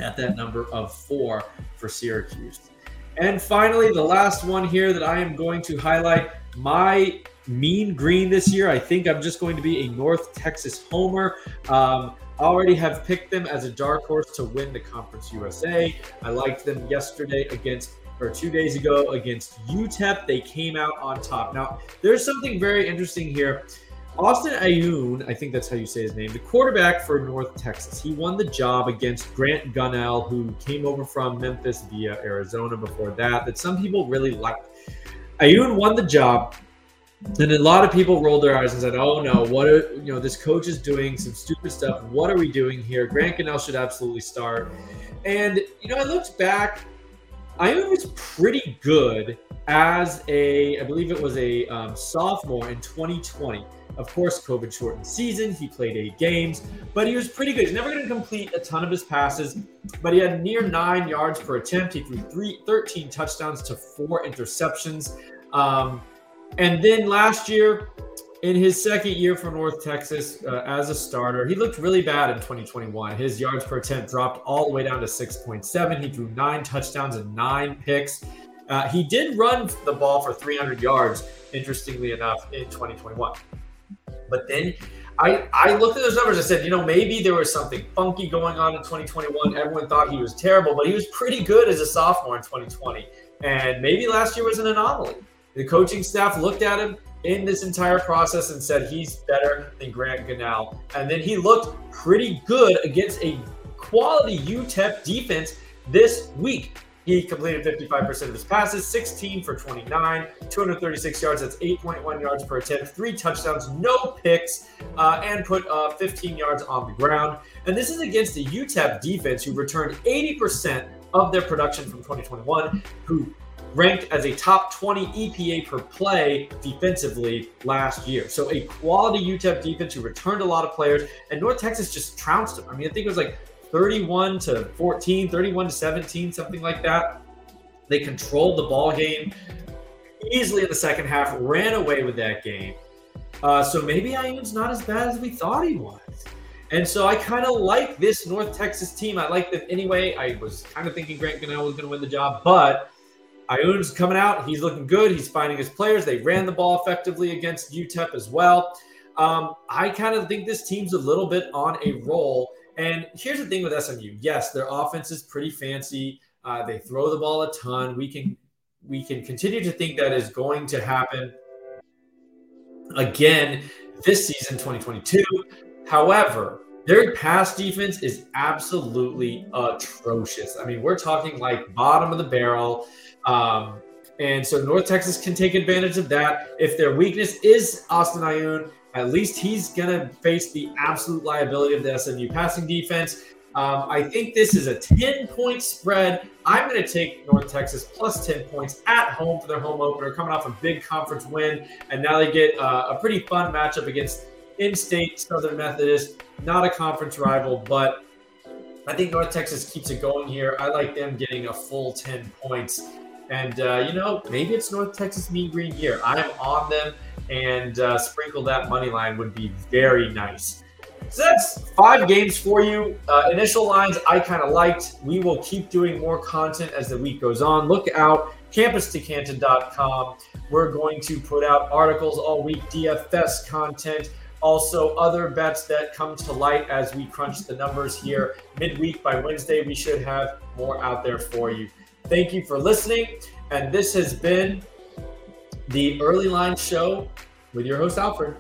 at 0.01 0.17
that 0.17 0.37
number 0.37 0.67
of 0.73 0.95
four 0.95 1.45
for 1.77 1.89
Syracuse. 1.89 2.71
And 3.17 3.41
finally, 3.41 3.91
the 3.93 4.03
last 4.03 4.45
one 4.45 4.67
here 4.69 4.93
that 4.93 5.03
I 5.03 5.19
am 5.19 5.35
going 5.35 5.63
to 5.63 5.77
highlight 5.77 6.31
my 6.57 7.21
mean 7.47 7.95
green 7.95 8.31
this 8.31 8.53
year. 8.53 8.69
I 8.69 8.79
think 8.79 9.09
I'm 9.09 9.23
just 9.23 9.41
going 9.41 9.57
to 9.57 9.63
be 9.63 9.87
a 9.87 9.89
North 9.89 10.35
Texas 10.35 10.85
homer. 10.91 11.37
Um, 11.69 12.15
already 12.39 12.75
have 12.77 13.05
picked 13.05 13.31
them 13.31 13.47
as 13.47 13.65
a 13.65 13.71
dark 13.71 14.05
horse 14.07 14.31
to 14.37 14.45
win 14.45 14.73
the 14.73 14.81
Conference 14.81 15.33
USA. 15.33 15.95
I 16.23 16.31
liked 16.31 16.65
them 16.65 16.87
yesterday 16.89 17.49
against 17.49 17.93
or 18.21 18.31
two 18.31 18.51
days 18.51 18.75
ago 18.75 19.11
against 19.11 19.65
UTEP. 19.67 20.27
They 20.27 20.41
came 20.41 20.77
out 20.77 20.99
on 21.01 21.21
top. 21.21 21.55
Now, 21.55 21.79
there's 22.03 22.25
something 22.25 22.59
very 22.59 22.89
interesting 22.89 23.33
here. 23.33 23.65
Austin 24.19 24.55
Aune, 24.55 25.23
I 25.29 25.35
think 25.35 25.53
that's 25.53 25.69
how 25.69 25.77
you 25.77 25.87
say 25.87 26.03
his 26.03 26.17
name, 26.17 26.33
the 26.33 26.41
quarterback 26.41 27.03
for 27.03 27.21
North 27.21 27.55
Texas. 27.55 28.03
He 28.03 28.13
won 28.15 28.37
the 28.37 28.45
job 28.45 28.89
against 28.89 29.33
Grant 29.33 29.73
Gunnell, 29.73 30.29
who 30.29 30.53
came 30.59 30.85
over 30.85 31.05
from 31.05 31.39
Memphis 31.39 31.85
via 31.89 32.15
Arizona 32.25 32.77
before 32.77 33.13
that, 33.13 33.47
that 33.47 33.59
some 33.59 33.81
people 33.81 34.09
really 34.09 34.33
liked. 34.33 34.71
Aune 35.41 35.77
won 35.77 35.95
the 35.95 36.03
job. 36.03 36.57
And 37.39 37.53
a 37.53 37.63
lot 37.63 37.85
of 37.85 37.93
people 37.93 38.21
rolled 38.21 38.43
their 38.43 38.59
eyes 38.59 38.73
and 38.73 38.83
said, 38.83 38.95
"Oh 38.95 39.21
no, 39.21 39.45
what 39.45 39.67
are 39.67 39.93
you 39.95 40.13
know? 40.13 40.21
This 40.21 40.37
coach 40.37 40.69
is 40.69 40.79
doing 40.81 41.19
some 41.19 41.35
stupid 41.35 41.73
stuff. 41.73 42.05
What 42.05 42.31
are 42.31 42.37
we 42.37 42.51
doing 42.51 42.81
here? 42.81 43.09
Grant 43.09 43.39
Gunnell 43.39 43.65
should 43.65 43.75
absolutely 43.75 44.21
start." 44.21 44.71
And 45.25 45.61
you 45.81 45.89
know, 45.89 45.97
I 45.97 46.05
looked 46.05 46.39
back. 46.39 46.83
Aune 47.59 47.91
was 47.91 48.07
pretty 48.15 48.79
good 48.81 49.37
as 49.67 50.23
a, 50.29 50.81
I 50.81 50.85
believe 50.85 51.11
it 51.11 51.21
was 51.21 51.37
a 51.37 51.67
um, 51.67 51.97
sophomore 51.97 52.71
in 52.71 52.81
2020. 52.81 53.67
Of 53.99 54.07
course, 54.15 54.47
COVID 54.47 54.73
shortened 54.73 55.07
season. 55.07 55.53
He 55.53 55.67
played 55.67 55.97
eight 55.97 56.17
games, 56.19 56.63
but 56.95 57.09
he 57.09 57.17
was 57.17 57.29
pretty 57.29 57.53
good. 57.53 57.67
He's 57.67 57.75
never 57.75 57.91
going 57.91 58.03
to 58.03 58.09
complete 58.09 58.55
a 58.55 58.61
ton 58.61 58.85
of 58.85 58.91
his 58.91 59.03
passes, 59.03 59.59
but 60.01 60.13
he 60.13 60.21
had 60.21 60.43
near 60.43 60.63
nine 60.63 61.09
yards 61.09 61.41
per 61.41 61.57
attempt. 61.57 61.95
He 61.95 62.01
threw 62.03 62.19
three, 62.31 62.61
13 62.65 63.11
touchdowns 63.11 63.61
to 63.63 63.75
four 63.75 64.25
interceptions. 64.25 65.19
Um, 65.53 66.01
and 66.59 66.83
then 66.83 67.09
last 67.09 67.49
year, 67.49 67.89
in 68.43 68.55
his 68.55 68.81
second 68.81 69.17
year 69.17 69.35
for 69.35 69.51
North 69.51 69.83
Texas 69.83 70.45
uh, 70.45 70.63
as 70.65 70.91
a 70.91 70.95
starter, 70.95 71.45
he 71.47 71.57
looked 71.57 71.79
really 71.79 72.03
bad 72.03 72.31
in 72.31 72.37
2021. 72.37 73.17
His 73.17 73.41
yards 73.41 73.65
per 73.65 73.79
attempt 73.79 74.11
dropped 74.11 74.47
all 74.47 74.69
the 74.69 74.73
way 74.73 74.85
down 74.85 75.01
to 75.01 75.07
6.7. 75.07 76.03
He 76.03 76.09
threw 76.09 76.29
nine 76.31 76.63
touchdowns 76.63 77.17
and 77.17 77.35
nine 77.35 77.83
picks. 77.85 78.25
Uh, 78.69 78.87
he 78.89 79.03
did 79.03 79.37
run 79.37 79.69
the 79.85 79.93
ball 79.93 80.23
for 80.23 80.33
300 80.33 80.81
yards, 80.81 81.25
interestingly 81.53 82.13
enough, 82.13 82.53
in 82.53 82.65
2021. 82.67 83.33
But 84.29 84.49
then 84.49 84.75
I, 85.19 85.49
I 85.53 85.77
looked 85.77 85.97
at 85.97 86.03
those 86.03 86.15
numbers. 86.15 86.39
I 86.39 86.43
said, 86.43 86.65
you 86.65 86.71
know, 86.71 86.85
maybe 86.85 87.23
there 87.23 87.35
was 87.35 87.53
something 87.53 87.85
funky 87.95 88.29
going 88.29 88.57
on 88.57 88.75
in 88.75 88.81
2021. 88.81 89.57
Everyone 89.57 89.89
thought 89.89 90.11
he 90.11 90.19
was 90.19 90.35
terrible, 90.35 90.77
but 90.77 90.87
he 90.87 90.95
was 90.95 91.07
pretty 91.07 91.43
good 91.43 91.69
as 91.69 91.81
a 91.81 91.87
sophomore 91.87 92.37
in 92.37 92.43
2020. 92.43 93.07
And 93.43 93.83
maybe 93.83 94.07
last 94.07 94.37
year 94.37 94.47
was 94.47 94.59
an 94.59 94.69
anomaly. 94.69 95.15
The 95.55 95.65
coaching 95.65 96.05
staff 96.05 96.39
looked 96.39 96.63
at 96.63 96.79
him 96.79 96.97
in 97.25 97.45
this 97.45 97.65
entire 97.65 97.99
process 97.99 98.51
and 98.51 98.63
said 98.63 98.89
he's 98.89 99.17
better 99.17 99.73
than 99.81 99.91
Grant 99.91 100.29
Gunnell. 100.29 100.79
And 100.95 101.11
then 101.11 101.21
he 101.21 101.37
looked 101.37 101.91
pretty 101.91 102.41
good 102.47 102.79
against 102.85 103.23
a 103.23 103.41
quality 103.77 104.39
UTEP 104.39 105.03
defense 105.03 105.57
this 105.91 106.29
week. 106.37 106.79
He 107.09 107.23
completed 107.23 107.65
55% 107.65 108.23
of 108.25 108.35
his 108.35 108.45
passes, 108.45 108.87
16 108.87 109.43
for 109.43 109.57
29, 109.57 110.27
236 110.51 111.23
yards. 111.23 111.41
That's 111.41 111.57
8.1 111.57 112.21
yards 112.21 112.45
per 112.45 112.59
attempt, 112.59 112.89
three 112.89 113.15
touchdowns, 113.15 113.71
no 113.71 114.19
picks, 114.23 114.69
uh, 114.99 115.23
and 115.25 115.43
put 115.43 115.67
uh, 115.69 115.89
15 115.93 116.37
yards 116.37 116.65
on 116.65 116.87
the 116.87 116.93
ground. 116.93 117.39
And 117.65 117.75
this 117.75 117.89
is 117.89 118.03
against 118.03 118.35
the 118.35 118.45
UTEP 118.45 119.01
defense, 119.01 119.43
who 119.43 119.55
returned 119.55 119.95
80% 120.05 120.87
of 121.15 121.33
their 121.33 121.41
production 121.41 121.85
from 121.91 122.01
2021, 122.01 122.83
who 123.07 123.35
ranked 123.75 124.13
as 124.13 124.27
a 124.27 124.35
top 124.35 124.75
20 124.75 125.07
EPA 125.07 125.67
per 125.67 125.79
play 125.79 126.51
defensively 126.61 127.49
last 127.65 128.07
year. 128.07 128.29
So 128.29 128.53
a 128.53 128.67
quality 128.67 129.25
UTEP 129.25 129.63
defense 129.63 129.95
who 129.95 130.03
returned 130.03 130.43
a 130.43 130.45
lot 130.45 130.67
of 130.67 130.75
players, 130.75 131.09
and 131.31 131.41
North 131.41 131.59
Texas 131.59 131.91
just 131.91 132.19
trounced 132.19 132.57
them. 132.57 132.67
I 132.69 132.77
mean, 132.77 132.87
I 132.87 132.93
think 132.93 133.07
it 133.07 133.09
was 133.09 133.17
like 133.17 133.39
31 133.71 134.39
to 134.41 134.65
14, 134.65 135.29
31 135.29 135.67
to 135.67 135.73
17, 135.73 136.33
something 136.33 136.63
like 136.63 136.83
that. 136.83 137.23
They 137.89 138.01
controlled 138.01 138.59
the 138.59 138.65
ball 138.65 138.93
game 138.93 139.33
easily 140.33 140.63
in 140.63 140.69
the 140.69 140.75
second 140.75 141.07
half, 141.07 141.37
ran 141.41 141.75
away 141.75 142.03
with 142.03 142.17
that 142.17 142.43
game. 142.45 142.75
Uh, 143.43 143.63
so 143.63 143.83
maybe 143.83 144.17
Aune's 144.17 144.53
not 144.53 144.71
as 144.71 144.83
bad 144.83 145.09
as 145.09 145.19
we 145.19 145.31
thought 145.31 145.67
he 145.67 145.77
was. 145.77 146.01
And 146.71 146.87
so 146.87 147.07
I 147.07 147.17
kind 147.17 147.47
of 147.47 147.61
like 147.61 147.97
this 147.99 148.27
North 148.27 148.57
Texas 148.57 148.93
team. 148.93 149.19
I 149.19 149.29
like 149.29 149.51
them 149.51 149.63
anyway. 149.71 150.15
I 150.17 150.37
was 150.37 150.63
kind 150.63 150.87
of 150.87 150.95
thinking 150.95 151.17
Grant 151.17 151.41
Gunnell 151.41 151.65
was 151.65 151.75
going 151.75 151.85
to 151.85 151.89
win 151.89 152.01
the 152.01 152.09
job, 152.09 152.43
but 152.45 152.91
Aune's 153.49 153.91
coming 153.91 154.19
out. 154.19 154.47
He's 154.47 154.61
looking 154.61 154.87
good. 154.87 155.11
He's 155.11 155.29
finding 155.29 155.57
his 155.57 155.71
players. 155.71 156.05
They 156.05 156.19
ran 156.19 156.45
the 156.45 156.53
ball 156.53 156.83
effectively 156.83 157.39
against 157.39 157.73
UTEP 157.73 158.15
as 158.15 158.29
well. 158.29 158.79
Um, 159.17 159.55
I 159.69 159.89
kind 159.89 160.15
of 160.15 160.29
think 160.29 160.47
this 160.47 160.69
team's 160.69 160.93
a 160.93 160.99
little 160.99 161.27
bit 161.27 161.47
on 161.55 161.79
a 161.85 161.93
roll. 162.05 162.51
And 162.79 163.09
here's 163.15 163.41
the 163.41 163.47
thing 163.47 163.63
with 163.65 163.79
SMU. 163.83 164.17
Yes, 164.21 164.53
their 164.53 164.69
offense 164.71 165.11
is 165.11 165.25
pretty 165.25 165.51
fancy. 165.51 166.21
Uh, 166.45 166.65
they 166.65 166.79
throw 166.79 167.11
the 167.11 167.19
ball 167.19 167.43
a 167.43 167.53
ton. 167.53 167.97
We 167.97 168.11
can 168.11 168.37
we 168.87 169.05
can 169.05 169.25
continue 169.25 169.63
to 169.63 169.73
think 169.73 169.99
that 169.99 170.13
is 170.13 170.31
going 170.31 170.67
to 170.67 170.81
happen 170.81 171.33
again 172.97 173.63
this 174.05 174.27
season 174.27 174.57
2022 174.57 175.23
however 175.87 176.61
their 176.87 177.13
pass 177.13 177.55
defense 177.55 178.03
is 178.03 178.27
absolutely 178.35 179.47
atrocious 179.53 180.57
i 180.59 180.65
mean 180.65 180.81
we're 180.81 180.97
talking 180.97 181.39
like 181.39 181.75
bottom 181.75 182.13
of 182.13 182.19
the 182.19 182.25
barrel 182.25 182.87
um, 183.27 183.83
and 184.21 184.47
so 184.47 184.65
north 184.65 184.87
texas 184.87 185.21
can 185.23 185.35
take 185.35 185.55
advantage 185.55 185.99
of 185.99 186.09
that 186.09 186.51
if 186.59 186.79
their 186.79 186.95
weakness 186.95 187.37
is 187.43 187.85
austin 187.91 188.23
Aune, 188.23 188.71
at 188.99 189.11
least 189.11 189.39
he's 189.39 189.71
going 189.71 189.89
to 189.89 190.09
face 190.17 190.53
the 190.53 190.71
absolute 190.79 191.25
liability 191.25 191.75
of 191.75 191.83
the 191.83 191.99
smu 191.99 192.29
passing 192.29 192.67
defense 192.67 193.25
um, 193.55 193.87
I 193.89 194.03
think 194.05 194.35
this 194.35 194.55
is 194.55 194.69
a 194.69 194.75
10 194.79 195.27
point 195.29 195.63
spread. 195.63 196.29
I'm 196.47 196.69
going 196.69 196.81
to 196.81 196.89
take 196.89 197.27
North 197.27 197.51
Texas 197.51 197.85
plus 197.85 198.25
10 198.25 198.45
points 198.45 198.83
at 198.87 199.11
home 199.11 199.41
for 199.41 199.49
their 199.49 199.59
home 199.59 199.81
opener, 199.81 200.13
coming 200.13 200.33
off 200.33 200.47
a 200.47 200.51
big 200.63 200.85
conference 200.85 201.27
win. 201.27 201.67
And 201.91 202.01
now 202.01 202.19
they 202.19 202.31
get 202.31 202.59
uh, 202.59 202.89
a 202.91 203.01
pretty 203.01 203.21
fun 203.21 203.53
matchup 203.53 203.87
against 203.87 204.27
in 204.59 204.77
state 204.77 205.19
Southern 205.19 205.57
Methodist, 205.57 206.23
not 206.45 206.65
a 206.65 206.71
conference 206.71 207.19
rival, 207.19 207.65
but 207.69 208.05
I 208.87 208.95
think 208.95 209.13
North 209.13 209.31
Texas 209.31 209.71
keeps 209.71 209.91
it 209.91 210.01
going 210.01 210.29
here. 210.29 210.57
I 210.61 210.69
like 210.69 210.95
them 210.95 211.17
getting 211.17 211.49
a 211.49 211.53
full 211.53 211.93
10 211.93 212.31
points. 212.41 212.83
And, 213.31 213.61
uh, 213.61 213.85
you 213.87 213.93
know, 213.93 214.23
maybe 214.31 214.55
it's 214.55 214.71
North 214.71 214.97
Texas 214.97 215.31
Mean 215.31 215.51
Green 215.51 215.73
here. 215.73 216.01
I'm 216.05 216.31
on 216.41 216.71
them, 216.71 216.95
and 217.31 217.79
uh, 217.79 217.99
sprinkle 217.99 218.43
that 218.45 218.69
money 218.69 218.91
line 218.91 219.17
would 219.19 219.35
be 219.35 219.49
very 219.71 220.13
nice. 220.13 220.65
So 221.11 221.23
that's 221.23 221.71
five 221.71 222.07
games 222.07 222.37
for 222.37 222.63
you. 222.63 222.99
Uh, 223.09 223.31
initial 223.33 223.67
lines 223.67 223.99
I 224.07 224.21
kind 224.21 224.43
of 224.43 224.53
liked. 224.53 224.97
We 225.03 225.21
will 225.21 225.43
keep 225.43 225.71
doing 225.71 225.99
more 226.01 226.19
content 226.19 226.73
as 226.73 226.89
the 226.89 226.99
week 226.99 227.21
goes 227.21 227.41
on. 227.41 227.67
Look 227.67 227.89
out, 227.95 228.35
campus2canton.com. 228.53 230.17
We're 230.51 230.71
going 230.71 231.01
to 231.03 231.21
put 231.21 231.45
out 231.45 231.71
articles 231.73 232.19
all 232.19 232.43
week, 232.43 232.63
DFS 232.65 233.49
content, 233.49 234.11
also 234.43 234.95
other 234.97 235.31
bets 235.31 235.65
that 235.65 235.95
come 235.95 236.15
to 236.17 236.33
light 236.33 236.69
as 236.69 236.95
we 236.95 237.07
crunch 237.07 237.41
the 237.41 237.57
numbers 237.57 238.01
here 238.01 238.37
midweek. 238.61 239.03
By 239.03 239.19
Wednesday, 239.19 239.67
we 239.67 239.75
should 239.75 240.03
have 240.03 240.41
more 240.57 240.83
out 240.83 241.05
there 241.05 241.19
for 241.19 241.51
you. 241.51 241.71
Thank 242.05 242.33
you 242.33 242.45
for 242.45 242.59
listening. 242.59 243.19
And 243.51 243.73
this 243.73 243.95
has 243.95 244.13
been 244.13 244.63
the 245.69 246.01
Early 246.01 246.29
Line 246.29 246.57
Show 246.57 247.09
with 247.53 247.67
your 247.67 247.77
host, 247.77 247.99
Alfred. 247.99 248.37